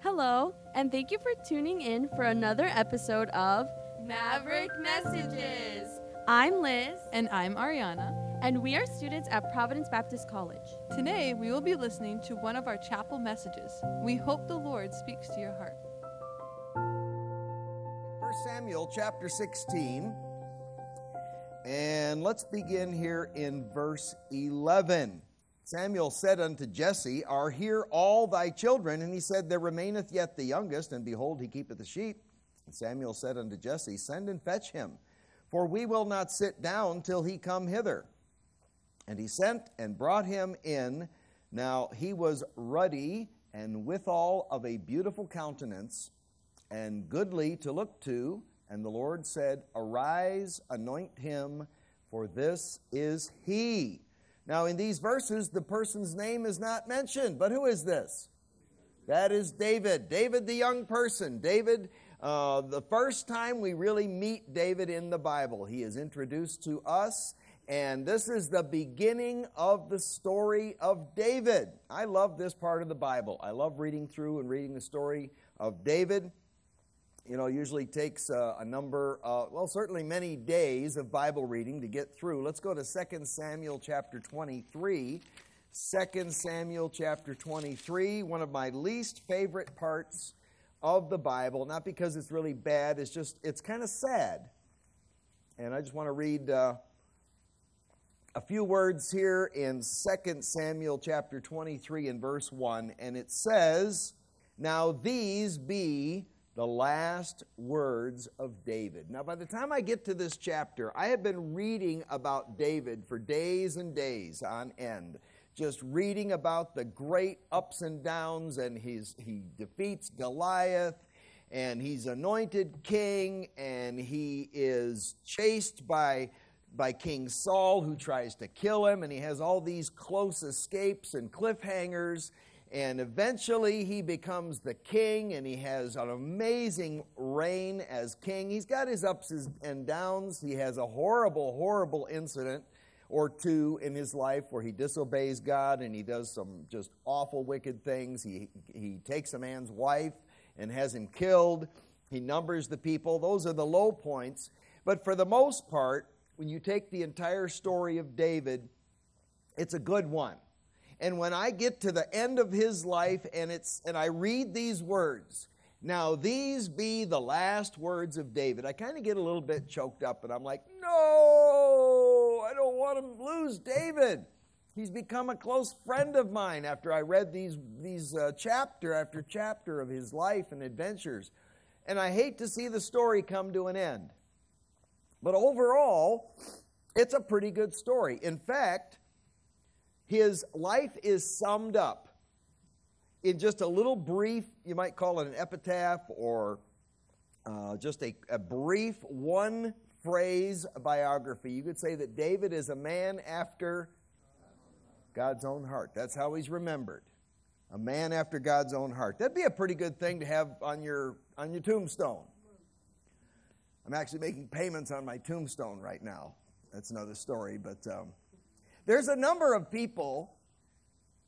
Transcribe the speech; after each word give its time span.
Hello, 0.00 0.54
and 0.74 0.90
thank 0.92 1.10
you 1.10 1.18
for 1.18 1.32
tuning 1.44 1.80
in 1.80 2.08
for 2.10 2.22
another 2.22 2.64
episode 2.66 3.28
of 3.30 3.66
Maverick 4.04 4.70
Messages. 4.80 5.88
I'm 6.28 6.60
Liz, 6.62 7.00
And 7.12 7.28
I'm 7.30 7.56
Ariana. 7.56 8.14
and 8.42 8.62
we 8.62 8.76
are 8.76 8.86
students 8.86 9.28
at 9.32 9.52
Providence 9.52 9.88
Baptist 9.88 10.28
College. 10.30 10.68
Today 10.94 11.34
we 11.34 11.50
will 11.50 11.60
be 11.60 11.74
listening 11.74 12.20
to 12.22 12.36
one 12.36 12.54
of 12.54 12.68
our 12.68 12.76
chapel 12.76 13.18
messages. 13.18 13.72
We 14.04 14.14
hope 14.16 14.46
the 14.46 14.56
Lord 14.56 14.94
speaks 14.94 15.28
to 15.30 15.40
your 15.40 15.56
heart. 15.56 15.74
1 18.20 18.32
Samuel 18.46 18.88
chapter 18.94 19.28
16. 19.28 20.14
And 21.64 22.22
let's 22.22 22.44
begin 22.44 22.92
here 22.92 23.30
in 23.34 23.68
verse 23.72 24.14
11. 24.30 25.22
Samuel 25.68 26.10
said 26.10 26.40
unto 26.40 26.64
Jesse, 26.64 27.26
Are 27.26 27.50
here 27.50 27.86
all 27.90 28.26
thy 28.26 28.48
children? 28.48 29.02
And 29.02 29.12
he 29.12 29.20
said, 29.20 29.50
There 29.50 29.58
remaineth 29.58 30.10
yet 30.10 30.34
the 30.34 30.42
youngest, 30.42 30.94
and 30.94 31.04
behold, 31.04 31.42
he 31.42 31.46
keepeth 31.46 31.76
the 31.76 31.84
sheep. 31.84 32.22
And 32.64 32.74
Samuel 32.74 33.12
said 33.12 33.36
unto 33.36 33.58
Jesse, 33.58 33.98
Send 33.98 34.30
and 34.30 34.42
fetch 34.42 34.72
him, 34.72 34.92
for 35.50 35.66
we 35.66 35.84
will 35.84 36.06
not 36.06 36.32
sit 36.32 36.62
down 36.62 37.02
till 37.02 37.22
he 37.22 37.36
come 37.36 37.66
hither. 37.66 38.06
And 39.06 39.18
he 39.18 39.28
sent 39.28 39.60
and 39.78 39.98
brought 39.98 40.24
him 40.24 40.56
in. 40.64 41.06
Now 41.52 41.90
he 41.94 42.14
was 42.14 42.42
ruddy, 42.56 43.28
and 43.52 43.84
withal 43.84 44.46
of 44.50 44.64
a 44.64 44.78
beautiful 44.78 45.26
countenance, 45.26 46.12
and 46.70 47.10
goodly 47.10 47.56
to 47.56 47.72
look 47.72 48.00
to. 48.04 48.42
And 48.70 48.82
the 48.82 48.88
Lord 48.88 49.26
said, 49.26 49.64
Arise, 49.76 50.62
anoint 50.70 51.18
him, 51.18 51.66
for 52.10 52.26
this 52.26 52.80
is 52.90 53.32
he. 53.44 54.00
Now, 54.48 54.64
in 54.64 54.78
these 54.78 54.98
verses, 54.98 55.50
the 55.50 55.60
person's 55.60 56.14
name 56.14 56.46
is 56.46 56.58
not 56.58 56.88
mentioned, 56.88 57.38
but 57.38 57.52
who 57.52 57.66
is 57.66 57.84
this? 57.84 58.30
That 59.06 59.30
is 59.30 59.52
David. 59.52 60.08
David, 60.08 60.46
the 60.46 60.54
young 60.54 60.86
person. 60.86 61.38
David, 61.38 61.90
uh, 62.22 62.62
the 62.62 62.80
first 62.80 63.28
time 63.28 63.60
we 63.60 63.74
really 63.74 64.08
meet 64.08 64.54
David 64.54 64.88
in 64.88 65.10
the 65.10 65.18
Bible, 65.18 65.66
he 65.66 65.82
is 65.82 65.98
introduced 65.98 66.64
to 66.64 66.80
us, 66.86 67.34
and 67.68 68.06
this 68.06 68.30
is 68.30 68.48
the 68.48 68.62
beginning 68.62 69.44
of 69.54 69.90
the 69.90 69.98
story 69.98 70.76
of 70.80 71.14
David. 71.14 71.68
I 71.90 72.06
love 72.06 72.38
this 72.38 72.54
part 72.54 72.80
of 72.80 72.88
the 72.88 72.94
Bible. 72.94 73.38
I 73.42 73.50
love 73.50 73.78
reading 73.78 74.08
through 74.08 74.40
and 74.40 74.48
reading 74.48 74.72
the 74.72 74.80
story 74.80 75.30
of 75.60 75.84
David 75.84 76.30
you 77.28 77.36
know, 77.36 77.46
usually 77.46 77.84
takes 77.84 78.30
uh, 78.30 78.54
a 78.58 78.64
number, 78.64 79.20
uh, 79.22 79.44
well, 79.50 79.66
certainly 79.66 80.02
many 80.02 80.34
days 80.34 80.96
of 80.96 81.12
Bible 81.12 81.46
reading 81.46 81.78
to 81.82 81.86
get 81.86 82.16
through. 82.16 82.42
Let's 82.42 82.58
go 82.58 82.72
to 82.72 82.82
2 82.82 83.24
Samuel 83.24 83.78
chapter 83.78 84.18
23. 84.18 85.20
2 85.70 86.30
Samuel 86.30 86.88
chapter 86.88 87.34
23, 87.34 88.22
one 88.22 88.40
of 88.40 88.50
my 88.50 88.70
least 88.70 89.20
favorite 89.28 89.76
parts 89.76 90.32
of 90.82 91.10
the 91.10 91.18
Bible, 91.18 91.66
not 91.66 91.84
because 91.84 92.16
it's 92.16 92.30
really 92.30 92.54
bad, 92.54 92.98
it's 92.98 93.10
just, 93.10 93.36
it's 93.42 93.60
kind 93.60 93.82
of 93.82 93.90
sad. 93.90 94.48
And 95.58 95.74
I 95.74 95.82
just 95.82 95.92
want 95.92 96.06
to 96.06 96.12
read 96.12 96.48
uh, 96.48 96.76
a 98.34 98.40
few 98.40 98.64
words 98.64 99.10
here 99.10 99.50
in 99.54 99.82
2 99.82 100.40
Samuel 100.40 100.98
chapter 100.98 101.40
23 101.40 102.08
and 102.08 102.20
verse 102.20 102.50
1, 102.50 102.94
and 102.98 103.16
it 103.18 103.30
says, 103.30 104.14
Now 104.56 104.92
these 104.92 105.58
be 105.58 106.24
the 106.58 106.66
last 106.66 107.44
words 107.56 108.26
of 108.40 108.64
David. 108.64 109.08
Now, 109.08 109.22
by 109.22 109.36
the 109.36 109.46
time 109.46 109.70
I 109.70 109.80
get 109.80 110.04
to 110.06 110.12
this 110.12 110.36
chapter, 110.36 110.90
I 110.98 111.06
have 111.06 111.22
been 111.22 111.54
reading 111.54 112.02
about 112.10 112.58
David 112.58 113.04
for 113.06 113.16
days 113.16 113.76
and 113.76 113.94
days 113.94 114.42
on 114.42 114.72
end. 114.76 115.20
Just 115.54 115.80
reading 115.84 116.32
about 116.32 116.74
the 116.74 116.84
great 116.84 117.38
ups 117.52 117.82
and 117.82 118.02
downs, 118.02 118.58
and 118.58 118.76
he's, 118.76 119.14
he 119.24 119.44
defeats 119.56 120.10
Goliath, 120.10 120.96
and 121.52 121.80
he's 121.80 122.06
anointed 122.06 122.80
king, 122.82 123.50
and 123.56 123.96
he 123.96 124.50
is 124.52 125.14
chased 125.24 125.86
by, 125.86 126.28
by 126.74 126.92
King 126.92 127.28
Saul, 127.28 127.82
who 127.82 127.94
tries 127.94 128.34
to 128.34 128.48
kill 128.48 128.84
him, 128.84 129.04
and 129.04 129.12
he 129.12 129.20
has 129.20 129.40
all 129.40 129.60
these 129.60 129.88
close 129.88 130.42
escapes 130.42 131.14
and 131.14 131.30
cliffhangers 131.30 132.32
and 132.70 133.00
eventually 133.00 133.84
he 133.84 134.02
becomes 134.02 134.60
the 134.60 134.74
king 134.74 135.34
and 135.34 135.46
he 135.46 135.56
has 135.56 135.96
an 135.96 136.10
amazing 136.10 137.02
reign 137.16 137.80
as 137.88 138.14
king. 138.16 138.50
He's 138.50 138.66
got 138.66 138.88
his 138.88 139.04
ups 139.04 139.32
and 139.62 139.86
downs. 139.86 140.40
He 140.40 140.52
has 140.52 140.76
a 140.76 140.86
horrible, 140.86 141.56
horrible 141.56 142.06
incident 142.10 142.64
or 143.08 143.30
two 143.30 143.78
in 143.82 143.94
his 143.94 144.14
life 144.14 144.44
where 144.50 144.62
he 144.62 144.70
disobeys 144.70 145.40
God 145.40 145.80
and 145.80 145.94
he 145.94 146.02
does 146.02 146.30
some 146.30 146.66
just 146.68 146.90
awful, 147.06 147.42
wicked 147.42 147.82
things. 147.84 148.22
He, 148.22 148.48
he 148.74 148.98
takes 149.04 149.32
a 149.32 149.38
man's 149.38 149.70
wife 149.70 150.12
and 150.58 150.70
has 150.70 150.94
him 150.94 151.06
killed. 151.06 151.68
He 152.10 152.20
numbers 152.20 152.68
the 152.68 152.76
people. 152.76 153.18
Those 153.18 153.46
are 153.46 153.54
the 153.54 153.66
low 153.66 153.92
points. 153.92 154.50
But 154.84 155.04
for 155.04 155.14
the 155.14 155.26
most 155.26 155.68
part, 155.68 156.08
when 156.36 156.48
you 156.48 156.60
take 156.60 156.90
the 156.90 157.02
entire 157.02 157.48
story 157.48 157.98
of 157.98 158.14
David, 158.14 158.68
it's 159.56 159.74
a 159.74 159.78
good 159.78 160.06
one. 160.06 160.36
And 161.00 161.18
when 161.18 161.32
I 161.32 161.50
get 161.50 161.80
to 161.82 161.92
the 161.92 162.12
end 162.14 162.38
of 162.38 162.50
his 162.50 162.84
life 162.84 163.24
and 163.32 163.52
it's 163.52 163.80
and 163.84 163.96
I 163.96 164.06
read 164.06 164.52
these 164.52 164.82
words, 164.82 165.48
now 165.80 166.16
these 166.16 166.68
be 166.68 167.04
the 167.04 167.20
last 167.20 167.78
words 167.78 168.16
of 168.16 168.34
David. 168.34 168.66
I 168.66 168.72
kind 168.72 168.96
of 168.96 169.04
get 169.04 169.16
a 169.16 169.22
little 169.22 169.40
bit 169.40 169.68
choked 169.68 170.02
up 170.02 170.24
and 170.24 170.32
I'm 170.32 170.42
like, 170.42 170.64
"No, 170.80 172.44
I 172.48 172.52
don't 172.52 172.76
want 172.76 172.98
to 172.98 173.22
lose 173.22 173.58
David." 173.58 174.24
He's 174.74 174.90
become 174.90 175.30
a 175.30 175.36
close 175.36 175.74
friend 175.84 176.14
of 176.14 176.30
mine 176.30 176.64
after 176.64 176.92
I 176.92 177.00
read 177.00 177.32
these 177.32 177.58
these 177.80 178.14
uh, 178.14 178.32
chapter 178.36 178.92
after 178.92 179.24
chapter 179.28 179.80
of 179.80 179.88
his 179.88 180.12
life 180.12 180.52
and 180.52 180.62
adventures. 180.62 181.30
And 181.86 181.98
I 181.98 182.10
hate 182.10 182.38
to 182.38 182.48
see 182.48 182.68
the 182.68 182.80
story 182.80 183.22
come 183.22 183.52
to 183.52 183.68
an 183.68 183.76
end. 183.76 184.10
But 185.22 185.34
overall, 185.34 186.36
it's 186.94 187.14
a 187.14 187.20
pretty 187.20 187.50
good 187.50 187.74
story. 187.74 188.18
In 188.22 188.38
fact, 188.38 188.97
his 190.08 190.44
life 190.54 190.96
is 191.02 191.38
summed 191.38 191.76
up 191.76 192.08
in 193.22 193.38
just 193.38 193.60
a 193.60 193.66
little 193.66 193.96
brief, 193.96 194.44
you 194.64 194.74
might 194.74 194.96
call 194.96 195.20
it 195.20 195.26
an 195.26 195.34
epitaph 195.36 196.00
or 196.08 196.58
uh, 197.46 197.76
just 197.76 198.02
a, 198.02 198.14
a 198.28 198.38
brief 198.38 198.96
one 199.02 199.74
phrase 200.02 200.66
biography. 200.82 201.52
You 201.52 201.62
could 201.62 201.78
say 201.78 201.94
that 201.96 202.16
David 202.16 202.52
is 202.52 202.68
a 202.68 202.74
man 202.74 203.20
after 203.26 203.90
God's 205.14 205.44
own 205.44 205.64
heart. 205.64 205.90
That's 205.94 206.14
how 206.14 206.34
he's 206.34 206.48
remembered. 206.48 207.02
A 207.72 207.78
man 207.78 208.12
after 208.12 208.38
God's 208.38 208.72
own 208.72 208.90
heart. 208.90 209.18
That'd 209.18 209.34
be 209.34 209.42
a 209.42 209.50
pretty 209.50 209.74
good 209.74 209.98
thing 209.98 210.20
to 210.20 210.26
have 210.26 210.56
on 210.62 210.82
your 210.82 211.16
on 211.36 211.52
your 211.52 211.60
tombstone. 211.60 212.24
I'm 213.86 213.94
actually 213.94 214.20
making 214.20 214.48
payments 214.48 214.90
on 214.90 215.04
my 215.04 215.18
tombstone 215.18 215.80
right 215.80 216.02
now. 216.02 216.34
That's 216.72 216.90
another 216.90 217.14
story, 217.14 217.58
but 217.58 217.86
um, 217.86 218.08
there's 218.88 219.08
a 219.08 219.16
number 219.16 219.52
of 219.52 219.70
people 219.70 220.32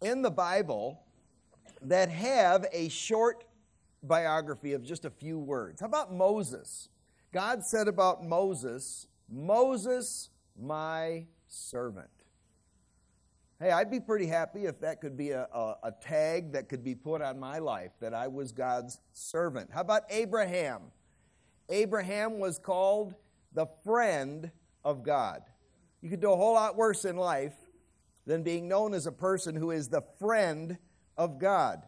in 0.00 0.22
the 0.22 0.30
Bible 0.30 0.98
that 1.82 2.08
have 2.08 2.64
a 2.72 2.88
short 2.88 3.44
biography 4.02 4.72
of 4.72 4.82
just 4.82 5.04
a 5.04 5.10
few 5.10 5.38
words. 5.38 5.82
How 5.82 5.86
about 5.86 6.10
Moses? 6.10 6.88
God 7.34 7.62
said 7.62 7.86
about 7.86 8.24
Moses, 8.24 9.08
Moses, 9.30 10.30
my 10.58 11.26
servant. 11.48 12.08
Hey, 13.60 13.72
I'd 13.72 13.90
be 13.90 14.00
pretty 14.00 14.26
happy 14.26 14.64
if 14.64 14.80
that 14.80 15.02
could 15.02 15.18
be 15.18 15.32
a, 15.32 15.46
a, 15.52 15.74
a, 15.82 15.92
tag 16.00 16.52
that 16.52 16.70
could 16.70 16.82
be 16.82 16.94
put 16.94 17.20
on 17.20 17.38
my 17.38 17.58
life, 17.58 17.92
that 18.00 18.14
I 18.14 18.26
was 18.26 18.52
God's 18.52 19.00
servant. 19.12 19.68
How 19.70 19.82
about 19.82 20.04
Abraham? 20.08 20.80
Abraham 21.68 22.38
was 22.38 22.58
called 22.58 23.14
the 23.52 23.66
friend 23.84 24.50
of 24.82 25.02
God. 25.02 25.42
You 26.02 26.10
could 26.10 26.20
do 26.20 26.32
a 26.32 26.36
whole 26.36 26.54
lot 26.54 26.76
worse 26.76 27.04
in 27.04 27.16
life 27.16 27.54
than 28.26 28.42
being 28.42 28.68
known 28.68 28.94
as 28.94 29.06
a 29.06 29.12
person 29.12 29.54
who 29.54 29.70
is 29.70 29.88
the 29.88 30.02
friend 30.18 30.78
of 31.16 31.38
God. 31.38 31.82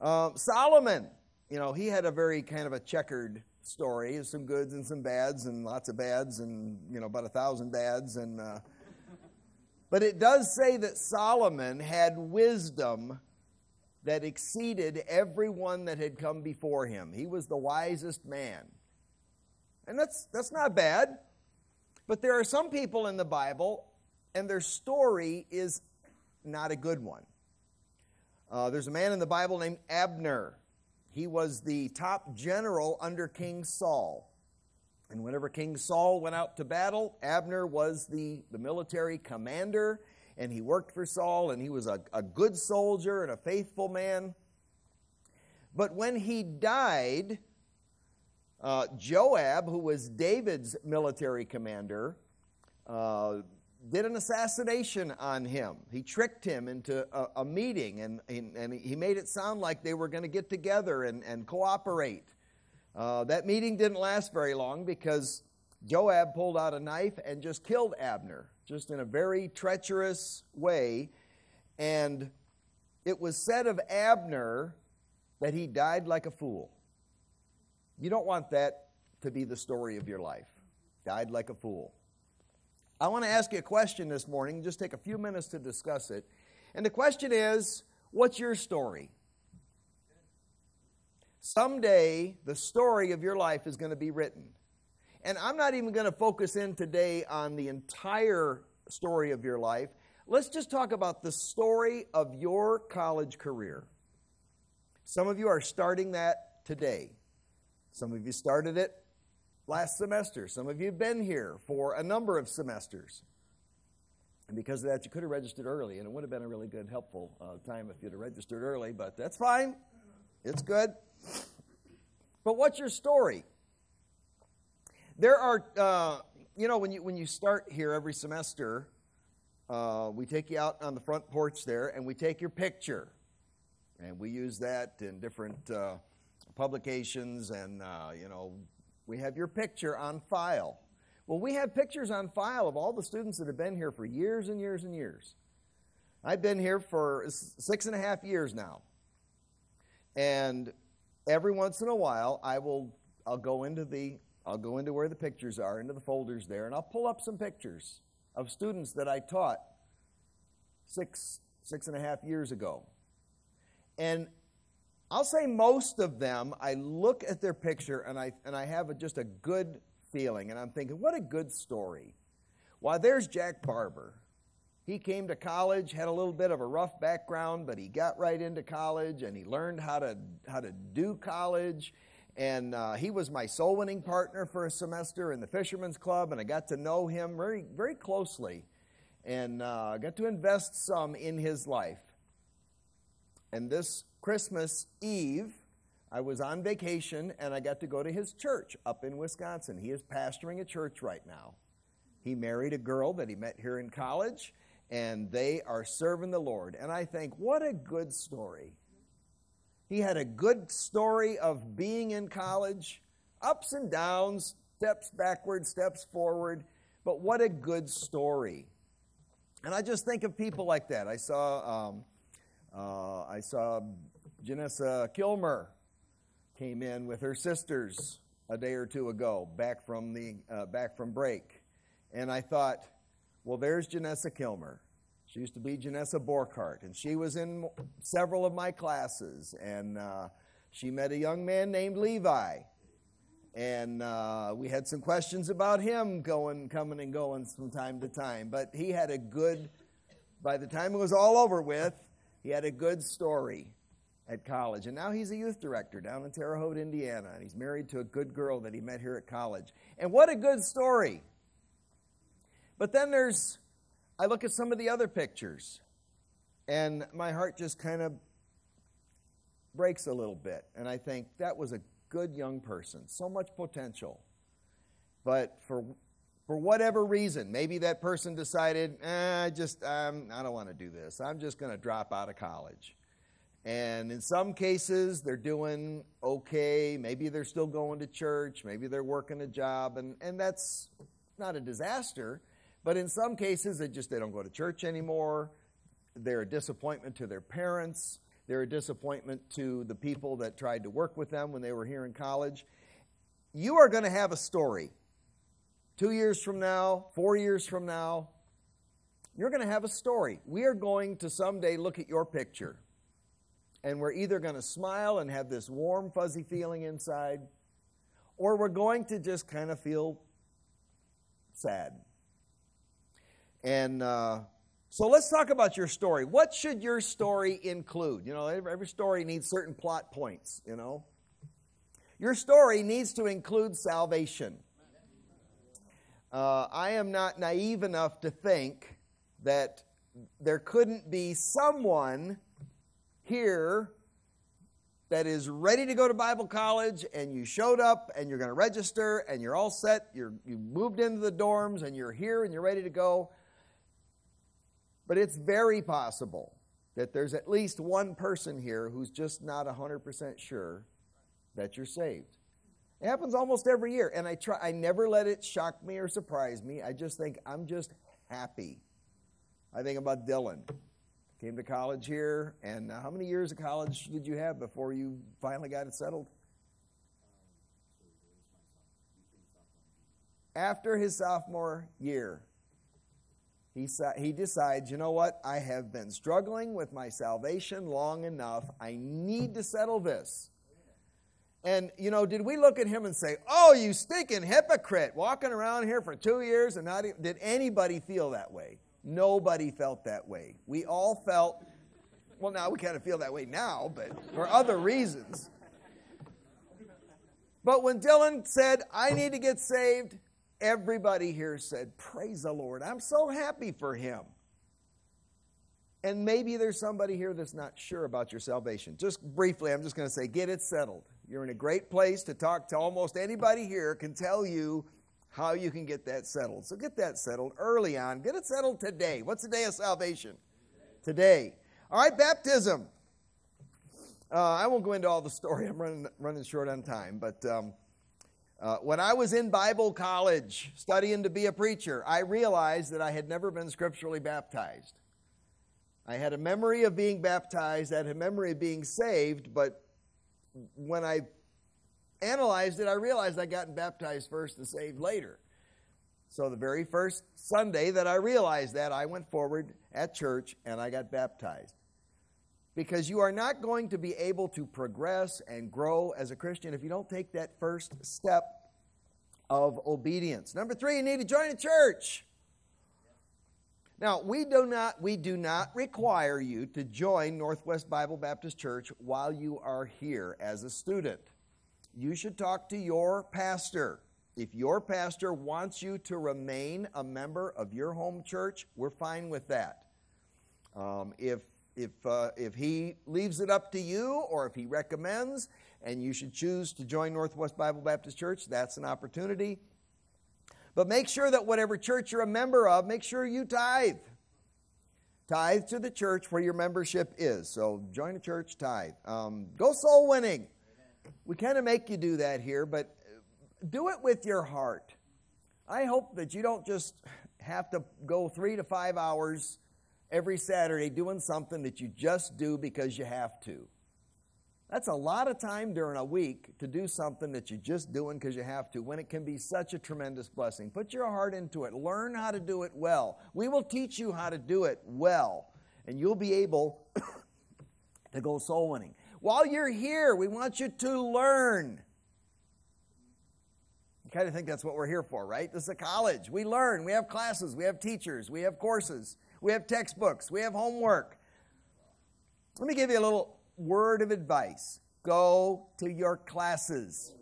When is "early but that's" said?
118.62-119.36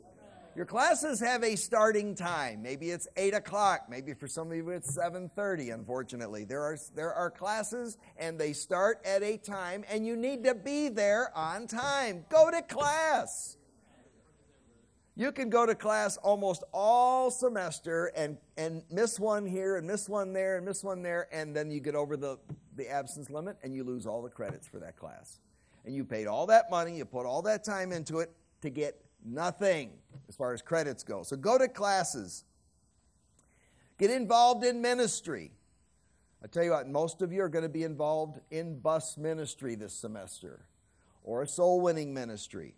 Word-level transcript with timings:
Your 0.57 0.65
classes 0.65 1.21
have 1.21 1.45
a 1.45 1.55
starting 1.55 2.15
time. 2.15 2.63
Maybe 2.63 2.91
it's 2.91 3.07
8 3.17 3.35
o'clock. 3.35 3.89
Maybe 3.91 4.15
for 4.15 4.27
some 4.27 4.51
of 4.51 4.57
you 4.57 4.71
it's 4.71 4.97
7.30, 4.97 5.75
unfortunately. 5.75 6.45
There 6.45 6.63
are, 6.63 6.79
there 6.95 7.13
are 7.13 7.31
classes, 7.31 7.99
and 8.17 8.41
they 8.41 8.55
start 8.55 9.03
at 9.05 9.23
a 9.23 9.37
time, 9.37 9.85
and 9.91 10.07
you 10.07 10.17
need 10.17 10.45
to 10.45 10.55
be 10.55 10.89
there 10.89 11.31
on 11.37 11.67
time. 11.67 12.25
Go 12.31 12.51
to 12.51 12.63
class. 12.63 13.59
You 15.15 15.31
can 15.31 15.51
go 15.51 15.67
to 15.67 15.75
class 15.75 16.17
almost 16.17 16.65
all 16.73 17.31
semester 17.31 18.11
and, 18.17 18.39
and 18.57 18.83
miss 18.91 19.21
one 19.21 19.47
here 19.47 19.77
and 19.77 19.87
miss 19.87 20.09
one 20.09 20.33
there 20.33 20.57
and 20.57 20.65
miss 20.65 20.83
one 20.83 21.03
there, 21.03 21.29
and 21.31 21.55
then 21.55 21.71
you 21.71 21.81
get 21.81 21.95
over 21.95 22.17
the, 22.17 22.39
the 22.77 22.89
absence 22.89 23.29
limit 23.29 23.59
and 23.63 23.75
you 23.75 23.85
lose 23.85 24.07
all 24.07 24.23
the 24.23 24.31
credits 24.31 24.67
for 24.67 24.79
that 24.79 24.97
class 24.97 25.41
and 25.87 25.95
you 25.95 26.05
paid 26.05 26.27
all 26.27 26.47
that 26.47 26.69
money, 26.71 26.97
you 26.97 27.05
put 27.05 27.25
all 27.25 27.43
that 27.43 27.65
time 27.65 27.93
into 27.93 28.19
it 28.19 28.33
to 28.61 28.71
get 28.71 29.01
nothing 29.25 29.91
as 30.29 30.35
far 30.35 30.53
as 30.53 30.61
credits 30.61 31.05
go. 31.05 31.23
So 31.23 31.37
go 31.37 31.57
to 31.57 31.69
classes. 31.69 32.45
Get 33.99 34.11
involved 34.11 34.65
in 34.65 34.83
ministry. 34.83 35.53
I 36.43 36.49
tell 36.49 36.65
you 36.65 36.73
what, 36.73 36.89
most 36.89 37.23
of 37.23 37.33
you 37.33 37.43
are 37.43 37.49
going 37.49 37.63
to 37.63 37.69
be 37.69 37.85
involved 37.85 38.41
in 38.51 38.79
bus 38.81 39.17
ministry 39.17 39.75
this 39.77 39.95
semester 39.95 40.67
or 41.23 41.43
a 41.43 41.49
soul 41.49 41.81
winning 41.81 42.13
ministry. 42.13 42.75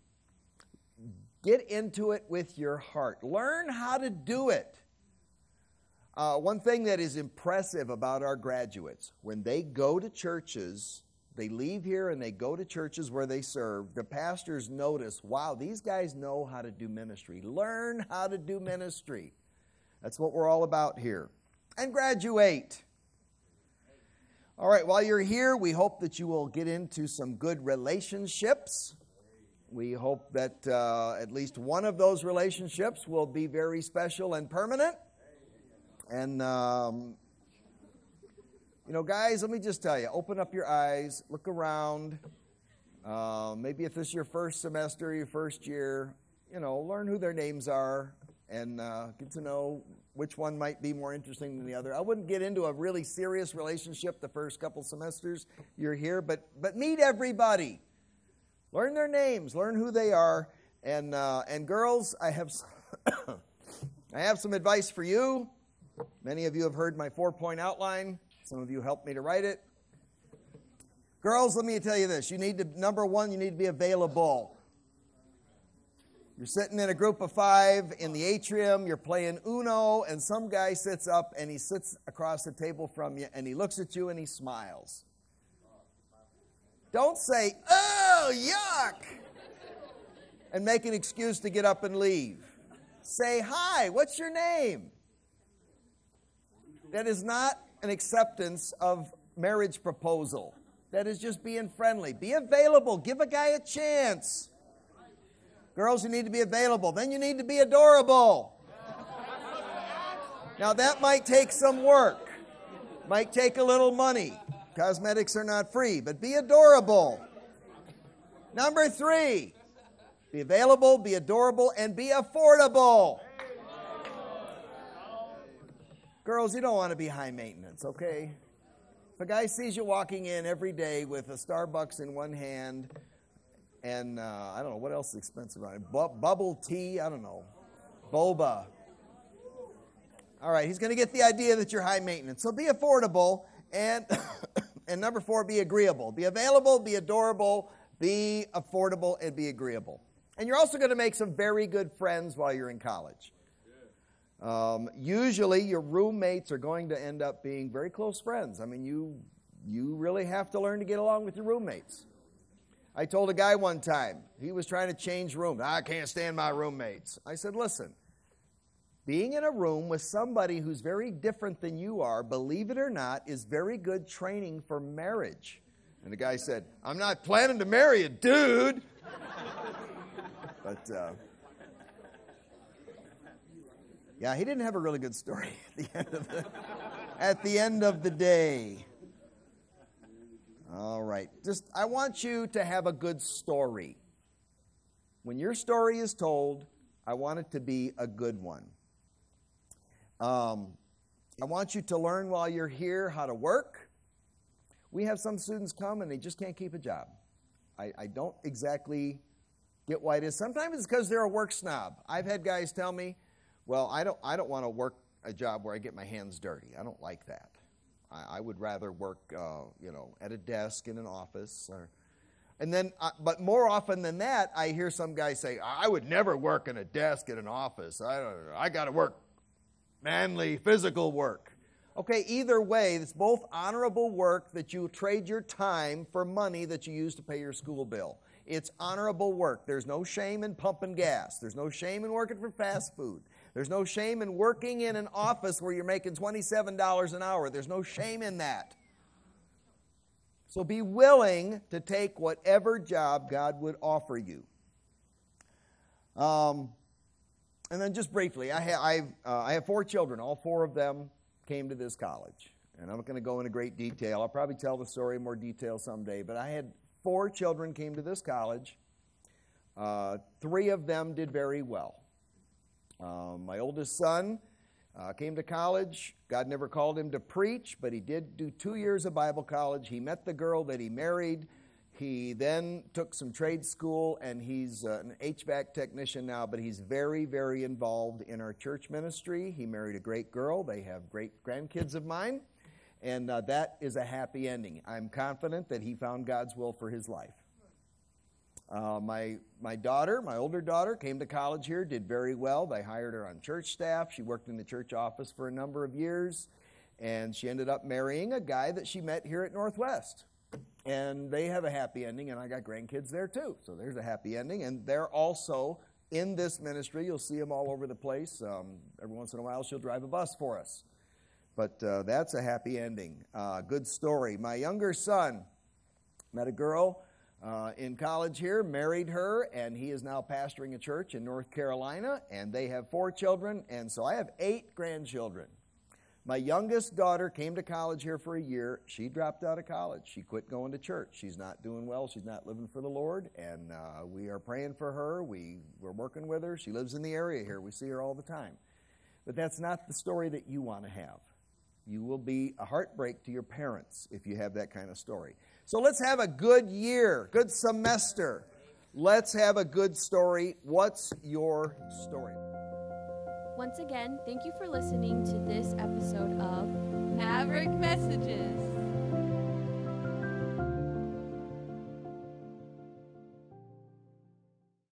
Get 1.43 1.69
into 1.71 2.13
it 2.13 2.25
with 2.29 2.59
your 2.59 2.77
heart. 2.77 3.25
Learn 3.25 3.69
how 3.69 3.99
to 3.99 4.11
do 4.11 4.51
it. 4.51 4.79
Uh, 6.15 6.37
one 6.37 6.61
thing 6.61 6.85
that 6.85 7.01
is 7.01 7.17
impressive 7.17 7.91
about 7.91 8.23
our 8.23 8.37
graduates, 8.37 9.13
when 9.23 9.43
they 9.45 9.63
go 9.63 10.01
to 10.01 10.11
churches 10.11 11.03
they 11.39 11.49
leave 11.49 11.85
here 11.85 12.11
and 12.11 12.21
they 12.21 12.33
go 12.33 12.57
to 12.57 12.65
churches 12.65 13.13
where 13.13 13.25
they 13.25 13.43
serve. 13.43 13.95
The 13.95 14.03
pastors 14.03 14.69
notice, 14.69 15.23
wow, 15.23 15.55
these 15.55 15.81
guys 15.81 16.17
know 16.17 16.45
how 16.45 16.63
to 16.63 16.73
do 16.73 16.89
ministry. 16.89 17.41
Learn 17.45 18.05
how 18.11 18.27
to 18.27 18.37
do 18.37 18.59
ministry. 18.59 19.33
That's 20.03 20.19
what 20.19 20.33
we're 20.33 20.49
all 20.49 20.65
about 20.65 20.99
here. 20.99 21.31
And 21.79 21.93
graduate. 21.93 22.83
All 24.59 24.69
right, 24.69 24.85
while 24.85 25.01
you're 25.01 25.21
here, 25.21 25.57
we 25.57 25.71
hope 25.71 26.01
that 26.01 26.19
you 26.19 26.27
will 26.27 26.49
get 26.49 26.67
into 26.67 27.07
some 27.07 27.37
good 27.37 27.65
relationships. 27.65 28.97
We 29.71 29.93
hope 29.93 30.33
that 30.33 30.67
uh, 30.67 31.19
at 31.21 31.31
least 31.31 31.57
one 31.57 31.85
of 31.85 31.99
those 31.99 32.25
relationships 32.25 33.07
will 33.07 33.27
be 33.27 33.47
very 33.47 33.81
special 33.81 34.35
and 34.35 34.51
permanent. 34.51 34.97
And 36.11 36.43
um, 36.43 37.15
you 38.89 38.95
know, 38.95 39.03
guys, 39.03 39.43
let 39.43 39.51
me 39.51 39.59
just 39.59 39.83
tell 39.83 40.01
you 40.01 40.09
open 40.11 40.41
up 40.41 40.55
your 40.55 40.67
eyes, 40.67 41.23
look 41.29 41.47
around. 41.47 42.19
Uh, 43.05 43.55
maybe 43.55 43.85
if 43.85 43.95
this 43.95 44.09
is 44.09 44.15
your 44.15 44.25
first 44.25 44.63
semester, 44.63 45.13
your 45.13 45.27
first 45.27 45.67
year, 45.67 46.15
you 46.51 46.59
know, 46.59 46.79
learn 46.79 47.07
who 47.07 47.19
their 47.19 47.35
names 47.35 47.69
are 47.69 48.15
and 48.49 48.81
uh, 48.81 49.09
get 49.19 49.31
to 49.33 49.43
know 49.43 49.83
which 50.15 50.39
one 50.39 50.57
might 50.57 50.81
be 50.81 50.95
more 50.95 51.13
interesting 51.13 51.59
than 51.59 51.67
the 51.67 51.75
other. 51.75 51.95
I 51.95 52.01
wouldn't 52.01 52.29
get 52.29 52.41
into 52.41 52.65
a 52.65 52.73
really 52.73 53.05
serious 53.05 53.55
relationship 53.55 54.23
the 54.23 54.29
first 54.29 54.59
couple 54.59 54.83
semesters 54.83 55.45
you're 55.77 55.95
here, 55.95 56.23
but 56.23 56.49
but 56.59 56.75
meet 56.75 56.99
everybody, 56.99 57.83
learn 58.73 58.95
their 58.95 59.07
names, 59.07 59.55
learn 59.55 59.75
who 59.75 59.91
they 59.91 60.15
are, 60.15 60.49
and 60.83 61.15
uh, 61.15 61.43
and 61.47 61.69
girls, 61.69 62.15
I 62.23 62.31
have 62.31 62.51
I 64.15 64.21
have 64.21 64.39
some 64.39 64.55
advice 64.55 64.89
for 64.89 65.03
you. 65.03 65.47
Many 66.25 66.47
of 66.47 66.57
you 66.57 66.63
have 66.63 66.75
heard 66.75 66.97
my 66.97 67.11
four 67.11 67.33
point 67.33 67.61
outline. 67.61 68.19
Some 68.49 68.61
of 68.61 68.71
you 68.71 68.81
helped 68.81 69.05
me 69.05 69.13
to 69.13 69.21
write 69.21 69.45
it. 69.45 69.61
Girls, 71.21 71.55
let 71.55 71.67
me 71.67 71.79
tell 71.81 71.99
you 71.99 72.07
this. 72.07 72.31
You 72.31 72.39
need 72.39 72.57
to, 72.57 72.81
number 72.81 73.05
one, 73.05 73.31
you 73.31 73.37
need 73.37 73.51
to 73.51 73.59
be 73.59 73.67
available. 73.67 74.57
You're 76.39 76.47
sitting 76.47 76.81
in 76.81 76.89
a 76.89 76.95
group 76.95 77.21
of 77.21 77.31
five 77.31 77.93
in 77.99 78.15
the 78.15 78.25
atrium, 78.25 78.87
you're 78.87 78.97
playing 78.97 79.39
Uno, 79.47 80.05
and 80.05 80.23
some 80.23 80.49
guy 80.49 80.73
sits 80.73 81.07
up 81.07 81.35
and 81.37 81.51
he 81.51 81.59
sits 81.59 81.99
across 82.07 82.45
the 82.45 82.53
table 82.53 82.89
from 82.89 83.19
you 83.19 83.27
and 83.35 83.47
he 83.47 83.53
looks 83.53 83.79
at 83.79 83.95
you 83.95 84.09
and 84.09 84.19
he 84.19 84.25
smiles. 84.25 85.05
Don't 86.91 87.19
say, 87.19 87.55
oh, 87.69 88.33
yuck, 88.33 89.05
and 90.55 90.65
make 90.65 90.87
an 90.87 90.95
excuse 90.95 91.39
to 91.41 91.51
get 91.51 91.67
up 91.67 91.85
and 91.85 91.97
leave. 91.97 92.39
Say, 93.03 93.43
hi, 93.47 93.91
what's 93.91 94.19
your 94.19 94.33
name? 94.33 94.91
That 96.93 97.07
is 97.07 97.23
not 97.23 97.61
an 97.83 97.91
acceptance 97.91 98.73
of 98.81 99.13
marriage 99.37 99.83
proposal. 99.83 100.55
That 100.91 101.07
is 101.07 101.19
just 101.19 101.45
being 101.45 101.69
friendly. 101.69 102.13
Be 102.13 102.33
available. 102.33 102.99
Give 102.99 103.21
a 103.21 103.27
guy 103.27 103.49
a 103.49 103.61
chance. 103.61 104.49
Girls, 105.77 106.03
you 106.03 106.11
need 106.11 106.25
to 106.25 106.31
be 106.31 106.41
available. 106.41 106.93
Then 106.93 107.13
you 107.13 107.19
need 107.19 107.39
to 107.39 107.45
be 107.45 107.59
adorable. 107.59 108.55
Now, 110.59 110.73
that 110.73 111.01
might 111.01 111.25
take 111.25 111.53
some 111.53 111.85
work, 111.85 112.31
might 113.09 113.33
take 113.33 113.59
a 113.59 113.63
little 113.63 113.93
money. 113.93 114.33
Cosmetics 114.75 115.37
are 115.37 115.45
not 115.45 115.73
free, 115.73 116.01
but 116.01 116.21
be 116.21 116.35
adorable. 116.35 117.25
Number 118.55 118.89
three, 118.89 119.55
be 120.33 120.41
available, 120.41 120.99
be 120.99 121.15
adorable, 121.15 121.73
and 121.77 121.95
be 121.95 122.09
affordable. 122.09 123.21
Girls, 126.29 126.55
you 126.55 126.61
don't 126.61 126.77
want 126.77 126.91
to 126.91 126.97
be 126.97 127.09
high 127.09 127.31
maintenance, 127.31 127.87
okay? 127.87 128.31
If 129.15 129.19
a 129.19 129.25
guy 129.25 129.47
sees 129.47 129.75
you 129.75 129.83
walking 129.83 130.27
in 130.27 130.45
every 130.45 130.75
day 130.75 131.07
with 131.07 131.31
a 131.31 131.37
Starbucks 131.37 132.01
in 132.01 132.13
one 132.13 132.35
hand 132.35 132.91
and 133.83 134.19
uh, 134.19 134.53
I 134.55 134.61
don't 134.63 134.73
know 134.73 134.77
what 134.77 134.93
else 134.93 135.13
is 135.13 135.15
expensive 135.15 135.63
it. 135.63 135.91
Bu- 135.91 136.11
bubble 136.21 136.57
tea, 136.57 137.01
I 137.01 137.09
don't 137.09 137.23
know. 137.23 137.45
Boba. 138.13 138.67
All 140.43 140.53
right, 140.53 140.67
he's 140.67 140.79
going 140.79 140.91
to 140.91 140.97
get 140.97 141.15
the 141.15 141.23
idea 141.23 141.57
that 141.57 141.73
you're 141.73 141.81
high 141.81 142.01
maintenance. 142.01 142.43
So 142.43 142.53
be 142.53 142.65
affordable 142.65 143.45
and 143.73 144.05
and 144.87 145.01
number 145.01 145.21
4 145.21 145.45
be 145.45 145.61
agreeable. 145.61 146.13
Be 146.13 146.25
available, 146.25 146.79
be 146.79 146.97
adorable, 146.97 147.73
be 148.01 148.45
affordable 148.55 149.17
and 149.23 149.35
be 149.35 149.49
agreeable. 149.49 150.03
And 150.37 150.47
you're 150.47 150.59
also 150.59 150.77
going 150.77 150.91
to 150.91 150.95
make 150.95 151.15
some 151.15 151.35
very 151.35 151.67
good 151.67 151.91
friends 151.91 152.37
while 152.37 152.53
you're 152.53 152.69
in 152.69 152.79
college. 152.79 153.33
Um, 154.41 154.89
usually 154.97 155.63
your 155.63 155.81
roommates 155.81 156.53
are 156.53 156.59
going 156.59 156.89
to 156.91 157.01
end 157.01 157.23
up 157.23 157.43
being 157.43 157.71
very 157.71 157.91
close 157.91 158.21
friends. 158.21 158.61
I 158.61 158.67
mean, 158.67 158.85
you 158.85 159.21
you 159.67 159.95
really 159.97 160.25
have 160.25 160.51
to 160.53 160.61
learn 160.61 160.79
to 160.79 160.85
get 160.85 160.99
along 160.99 161.25
with 161.25 161.37
your 161.37 161.45
roommates. 161.45 162.07
I 162.95 163.05
told 163.05 163.31
a 163.31 163.35
guy 163.35 163.55
one 163.55 163.81
time, 163.81 164.23
he 164.41 164.51
was 164.51 164.67
trying 164.67 164.89
to 164.89 164.95
change 164.95 165.37
rooms. 165.37 165.61
I 165.63 165.83
can't 165.83 166.09
stand 166.09 166.37
my 166.37 166.49
roommates. 166.49 167.19
I 167.25 167.35
said, 167.35 167.55
listen, 167.55 167.93
being 169.07 169.35
in 169.35 169.45
a 169.45 169.51
room 169.51 169.89
with 169.89 170.03
somebody 170.03 170.59
who's 170.59 170.81
very 170.81 171.11
different 171.11 171.61
than 171.61 171.79
you 171.79 172.01
are, 172.01 172.23
believe 172.23 172.71
it 172.71 172.79
or 172.79 172.91
not, 172.91 173.23
is 173.27 173.45
very 173.45 173.77
good 173.77 174.09
training 174.09 174.63
for 174.67 174.81
marriage. 174.81 175.61
And 176.03 176.13
the 176.13 176.17
guy 176.17 176.37
said, 176.37 176.65
I'm 176.83 176.99
not 176.99 177.23
planning 177.23 177.59
to 177.59 177.65
marry 177.65 178.03
a 178.05 178.09
dude. 178.09 178.83
but, 180.65 180.91
uh, 180.91 181.11
yeah, 184.21 184.35
he 184.35 184.45
didn't 184.45 184.65
have 184.65 184.75
a 184.75 184.79
really 184.79 184.99
good 184.99 185.15
story 185.15 185.51
at 185.79 185.87
the 185.93 185.99
end 185.99 186.15
of 186.15 186.29
the, 186.29 186.45
at 187.19 187.43
the, 187.45 187.59
end 187.59 187.85
of 187.85 188.03
the 188.03 188.11
day. 188.11 188.85
All 190.75 191.03
right. 191.03 191.29
Just, 191.45 191.69
I 191.75 191.85
want 191.85 192.25
you 192.25 192.47
to 192.49 192.65
have 192.65 192.87
a 192.87 192.93
good 192.93 193.23
story. 193.23 193.97
When 195.23 195.39
your 195.39 195.55
story 195.55 195.99
is 195.99 196.15
told, 196.15 196.67
I 197.07 197.15
want 197.15 197.39
it 197.39 197.51
to 197.53 197.61
be 197.61 197.93
a 197.97 198.07
good 198.07 198.43
one. 198.43 198.65
Um, 200.21 200.73
I 201.41 201.45
want 201.45 201.75
you 201.75 201.83
to 201.83 201.97
learn 201.97 202.29
while 202.29 202.49
you're 202.49 202.67
here 202.67 203.09
how 203.09 203.27
to 203.27 203.35
work. 203.35 203.89
We 204.91 205.05
have 205.05 205.21
some 205.21 205.39
students 205.39 205.73
come 205.73 206.03
and 206.03 206.11
they 206.11 206.17
just 206.17 206.39
can't 206.39 206.57
keep 206.57 206.75
a 206.75 206.79
job. 206.79 207.07
I, 207.79 207.93
I 207.97 208.07
don't 208.09 208.35
exactly 208.43 209.21
get 209.87 210.03
why 210.03 210.17
it 210.17 210.25
is. 210.25 210.35
Sometimes 210.35 210.75
it's 210.75 210.87
because 210.87 211.09
they're 211.09 211.23
a 211.23 211.29
work 211.29 211.53
snob. 211.53 212.01
I've 212.09 212.27
had 212.27 212.43
guys 212.45 212.73
tell 212.73 212.91
me, 212.91 213.17
well, 213.69 213.89
I 213.93 214.03
don't, 214.03 214.19
I 214.25 214.37
don't 214.37 214.49
want 214.49 214.65
to 214.65 214.69
work 214.69 214.95
a 215.25 215.33
job 215.33 215.65
where 215.65 215.75
I 215.75 215.79
get 215.79 215.95
my 215.95 216.05
hands 216.05 216.41
dirty. 216.41 216.69
I 216.79 216.83
don't 216.83 217.01
like 217.03 217.27
that. 217.27 217.51
I, 218.11 218.39
I 218.39 218.41
would 218.41 218.59
rather 218.59 218.91
work, 218.91 219.19
uh, 219.37 219.65
you 219.81 219.93
know, 219.93 220.17
at 220.21 220.33
a 220.33 220.39
desk 220.39 220.89
in 220.89 220.97
an 220.97 221.07
office. 221.07 221.69
Or, 221.71 221.91
and 222.61 222.73
then, 222.73 222.93
uh, 222.99 223.11
but 223.21 223.41
more 223.43 223.69
often 223.69 224.01
than 224.01 224.19
that, 224.19 224.51
I 224.57 224.71
hear 224.71 224.91
some 224.91 225.15
guy 225.15 225.35
say, 225.35 225.59
"I 225.63 225.87
would 225.87 226.09
never 226.09 226.37
work 226.37 226.67
in 226.67 226.79
a 226.79 226.85
desk 226.85 227.29
in 227.29 227.39
an 227.39 227.47
office. 227.47 228.01
I, 228.01 228.21
don't, 228.21 228.37
I 228.57 228.71
got 228.71 228.87
to 228.87 228.93
work 228.93 229.21
manly, 230.03 230.57
physical 230.57 231.13
work." 231.13 231.53
Okay, 231.99 232.25
either 232.27 232.63
way, 232.63 232.95
it's 232.95 233.13
both 233.13 233.45
honorable 233.53 234.11
work 234.11 234.53
that 234.53 234.73
you 234.73 234.89
trade 234.89 235.29
your 235.29 235.43
time 235.43 236.07
for 236.11 236.25
money 236.25 236.65
that 236.65 236.87
you 236.87 236.95
use 236.95 237.15
to 237.17 237.23
pay 237.23 237.39
your 237.39 237.53
school 237.53 237.85
bill. 237.85 238.19
It's 238.47 238.71
honorable 238.81 239.35
work. 239.35 239.67
There's 239.67 239.85
no 239.85 240.05
shame 240.05 240.43
in 240.43 240.55
pumping 240.55 240.95
gas. 240.95 241.39
There's 241.39 241.57
no 241.57 241.69
shame 241.69 242.05
in 242.05 242.13
working 242.13 242.39
for 242.39 242.51
fast 242.51 242.97
food. 242.97 243.21
There's 243.59 243.69
no 243.69 243.85
shame 243.85 244.23
in 244.23 244.37
working 244.37 244.83
in 244.83 244.95
an 244.95 245.09
office 245.13 245.61
where 245.61 245.73
you're 245.73 245.83
making 245.83 246.15
$27 246.15 247.13
an 247.13 247.23
hour. 247.25 247.51
There's 247.51 247.67
no 247.67 247.83
shame 247.83 248.23
in 248.23 248.39
that. 248.39 248.77
So 250.47 250.63
be 250.63 250.81
willing 250.81 251.61
to 251.73 251.81
take 251.81 252.21
whatever 252.21 252.79
job 252.79 253.29
God 253.29 253.61
would 253.61 253.75
offer 253.83 254.17
you. 254.17 254.45
Um, 256.15 256.69
and 257.73 257.83
then 257.83 257.95
just 257.95 258.13
briefly, 258.13 258.53
I, 258.53 258.61
ha- 258.61 259.01
uh, 259.27 259.43
I 259.43 259.55
have 259.55 259.67
four 259.67 259.83
children. 259.83 260.21
All 260.21 260.37
four 260.37 260.63
of 260.63 260.73
them 260.73 261.11
came 261.49 261.69
to 261.69 261.75
this 261.75 261.97
college. 261.97 262.53
And 262.81 262.89
I'm 262.89 262.97
not 262.99 263.07
going 263.07 263.17
to 263.17 263.21
go 263.21 263.41
into 263.41 263.51
great 263.51 263.77
detail. 263.77 264.21
I'll 264.21 264.29
probably 264.29 264.55
tell 264.55 264.77
the 264.77 264.87
story 264.87 265.17
in 265.17 265.25
more 265.25 265.35
detail 265.35 265.79
someday. 265.79 266.23
But 266.23 266.37
I 266.37 266.51
had 266.51 266.71
four 267.03 267.29
children 267.29 267.75
came 267.75 267.97
to 267.97 268.03
this 268.03 268.23
college. 268.23 268.79
Uh, 269.77 270.19
three 270.41 270.69
of 270.69 270.87
them 270.87 271.13
did 271.13 271.33
very 271.33 271.63
well. 271.63 271.97
Um, 273.01 273.47
my 273.47 273.61
oldest 273.61 273.97
son 273.97 274.41
uh, 274.99 275.13
came 275.13 275.37
to 275.37 275.43
college. 275.43 276.17
God 276.29 276.49
never 276.49 276.69
called 276.69 276.99
him 276.99 277.11
to 277.13 277.21
preach, 277.21 277.77
but 277.81 277.93
he 277.93 278.01
did 278.01 278.37
do 278.37 278.51
two 278.51 278.75
years 278.75 279.07
of 279.07 279.15
Bible 279.15 279.45
college. 279.45 279.89
He 279.89 280.01
met 280.01 280.25
the 280.25 280.33
girl 280.33 280.65
that 280.65 280.81
he 280.81 280.89
married. 280.89 281.47
He 281.93 282.33
then 282.33 282.85
took 282.95 283.15
some 283.15 283.33
trade 283.33 283.65
school, 283.65 284.19
and 284.21 284.41
he's 284.43 284.85
uh, 284.85 285.03
an 285.05 285.17
HVAC 285.21 285.75
technician 285.75 286.27
now, 286.27 286.47
but 286.47 286.61
he's 286.61 286.81
very, 286.81 287.25
very 287.25 287.65
involved 287.65 288.23
in 288.23 288.41
our 288.41 288.53
church 288.53 288.91
ministry. 288.91 289.55
He 289.57 289.67
married 289.67 289.97
a 289.97 290.01
great 290.01 290.31
girl. 290.31 290.63
They 290.65 290.83
have 290.83 291.11
great 291.11 291.45
grandkids 291.45 291.95
of 291.95 292.05
mine, 292.05 292.41
and 293.03 293.31
uh, 293.31 293.43
that 293.43 293.77
is 293.81 293.97
a 293.97 294.05
happy 294.05 294.49
ending. 294.49 294.81
I'm 294.87 295.09
confident 295.09 295.69
that 295.69 295.83
he 295.83 295.95
found 295.95 296.27
God's 296.27 296.57
will 296.57 296.73
for 296.73 296.91
his 296.91 297.09
life. 297.09 297.35
Uh, 298.71 299.01
my, 299.01 299.39
my 299.63 299.77
daughter, 299.77 300.21
my 300.21 300.37
older 300.37 300.61
daughter, 300.61 300.95
came 300.95 301.19
to 301.19 301.27
college 301.27 301.67
here, 301.67 301.85
did 301.85 302.07
very 302.07 302.35
well. 302.35 302.67
They 302.67 302.83
hired 302.83 303.15
her 303.15 303.27
on 303.27 303.41
church 303.41 303.73
staff. 303.73 304.13
She 304.13 304.23
worked 304.23 304.49
in 304.49 304.57
the 304.57 304.65
church 304.65 304.93
office 304.93 305.33
for 305.35 305.49
a 305.49 305.51
number 305.51 305.85
of 305.85 305.95
years, 305.95 306.49
and 306.99 307.35
she 307.35 307.49
ended 307.49 307.69
up 307.69 307.85
marrying 307.87 308.35
a 308.35 308.41
guy 308.41 308.73
that 308.73 308.87
she 308.87 309.01
met 309.01 309.27
here 309.27 309.43
at 309.43 309.55
Northwest. 309.55 310.25
And 310.85 311.31
they 311.31 311.47
have 311.47 311.65
a 311.65 311.71
happy 311.71 312.05
ending, 312.05 312.31
and 312.31 312.39
I 312.39 312.49
got 312.49 312.63
grandkids 312.63 313.11
there 313.11 313.29
too. 313.29 313.57
So 313.63 313.75
there's 313.75 313.97
a 313.97 314.03
happy 314.03 314.37
ending. 314.37 314.65
And 314.65 314.87
they're 314.87 315.09
also 315.09 315.79
in 316.11 316.37
this 316.37 316.61
ministry. 316.61 317.05
You'll 317.05 317.19
see 317.19 317.39
them 317.39 317.53
all 317.53 317.71
over 317.71 317.87
the 317.87 317.95
place. 317.95 318.43
Um, 318.43 318.79
every 319.03 319.15
once 319.15 319.33
in 319.33 319.39
a 319.39 319.43
while, 319.43 319.63
she'll 319.63 319.79
drive 319.79 320.03
a 320.03 320.07
bus 320.07 320.35
for 320.39 320.59
us. 320.59 320.85
But 321.57 321.83
uh, 321.83 322.05
that's 322.05 322.35
a 322.35 322.43
happy 322.43 322.79
ending. 322.79 323.25
Uh, 323.35 323.61
good 323.61 323.87
story. 323.87 324.37
My 324.37 324.55
younger 324.55 324.93
son 324.93 325.45
met 326.33 326.49
a 326.49 326.53
girl 326.53 327.03
uh, 327.43 327.73
in 327.77 327.97
college 327.97 328.39
here, 328.39 328.63
married 328.63 329.09
her, 329.09 329.49
and 329.53 329.77
he 329.77 329.91
is 329.91 330.03
now 330.03 330.25
pastoring 330.29 330.75
a 330.75 330.79
church 330.79 331.15
in 331.15 331.25
North 331.25 331.51
Carolina, 331.51 332.21
and 332.31 332.53
they 332.53 332.69
have 332.69 332.91
four 332.91 333.13
children, 333.13 333.65
and 333.69 333.91
so 333.91 334.05
I 334.05 334.15
have 334.15 334.31
eight 334.39 334.75
grandchildren. 334.75 335.47
My 336.29 336.37
youngest 336.37 336.95
daughter 336.95 337.31
came 337.31 337.55
to 337.55 337.63
college 337.63 338.03
here 338.03 338.19
for 338.19 338.37
a 338.37 338.43
year. 338.43 338.83
She 338.85 339.09
dropped 339.09 339.45
out 339.45 339.59
of 339.59 339.67
college. 339.67 340.03
She 340.05 340.21
quit 340.21 340.51
going 340.51 340.73
to 340.73 340.79
church. 340.79 341.09
She's 341.13 341.39
not 341.39 341.63
doing 341.63 341.87
well. 341.87 342.07
She's 342.07 342.27
not 342.27 342.47
living 342.47 342.69
for 342.71 342.83
the 342.83 342.89
Lord. 342.89 343.31
And 343.39 343.73
uh, 343.73 344.05
we 344.05 344.29
are 344.29 344.39
praying 344.39 344.75
for 344.75 344.93
her. 344.93 345.25
We, 345.25 345.61
we're 345.81 345.93
working 345.93 346.27
with 346.27 346.43
her. 346.43 346.59
She 346.59 346.71
lives 346.71 346.93
in 346.93 347.01
the 347.01 347.15
area 347.15 347.45
here. 347.45 347.63
We 347.63 347.71
see 347.71 347.89
her 347.89 348.03
all 348.03 348.13
the 348.13 348.23
time. 348.23 348.59
But 349.25 349.37
that's 349.37 349.59
not 349.59 349.89
the 349.89 349.95
story 349.95 350.29
that 350.29 350.47
you 350.47 350.61
want 350.61 350.85
to 350.85 350.91
have. 350.91 351.21
You 351.87 352.03
will 352.03 352.19
be 352.19 352.55
a 352.59 352.65
heartbreak 352.67 353.23
to 353.25 353.31
your 353.31 353.43
parents 353.43 354.07
if 354.11 354.27
you 354.27 354.37
have 354.37 354.53
that 354.53 354.71
kind 354.71 354.91
of 354.91 354.99
story. 354.99 355.35
So 355.69 355.81
let's 355.81 356.01
have 356.01 356.19
a 356.19 356.27
good 356.27 356.71
year, 356.71 357.29
good 357.31 357.51
semester. 357.51 358.47
Let's 358.95 359.35
have 359.35 359.59
a 359.59 359.67
good 359.67 359.99
story. 359.99 360.57
What's 360.63 361.13
your 361.23 361.77
story? 362.07 362.33
Once 363.59 363.79
again, 363.79 364.19
thank 364.25 364.47
you 364.47 364.53
for 364.57 364.67
listening 364.67 365.27
to 365.27 365.39
this 365.41 365.75
episode 365.79 366.41
of 366.41 366.69
Maverick 367.15 367.69
Messages. 367.69 368.68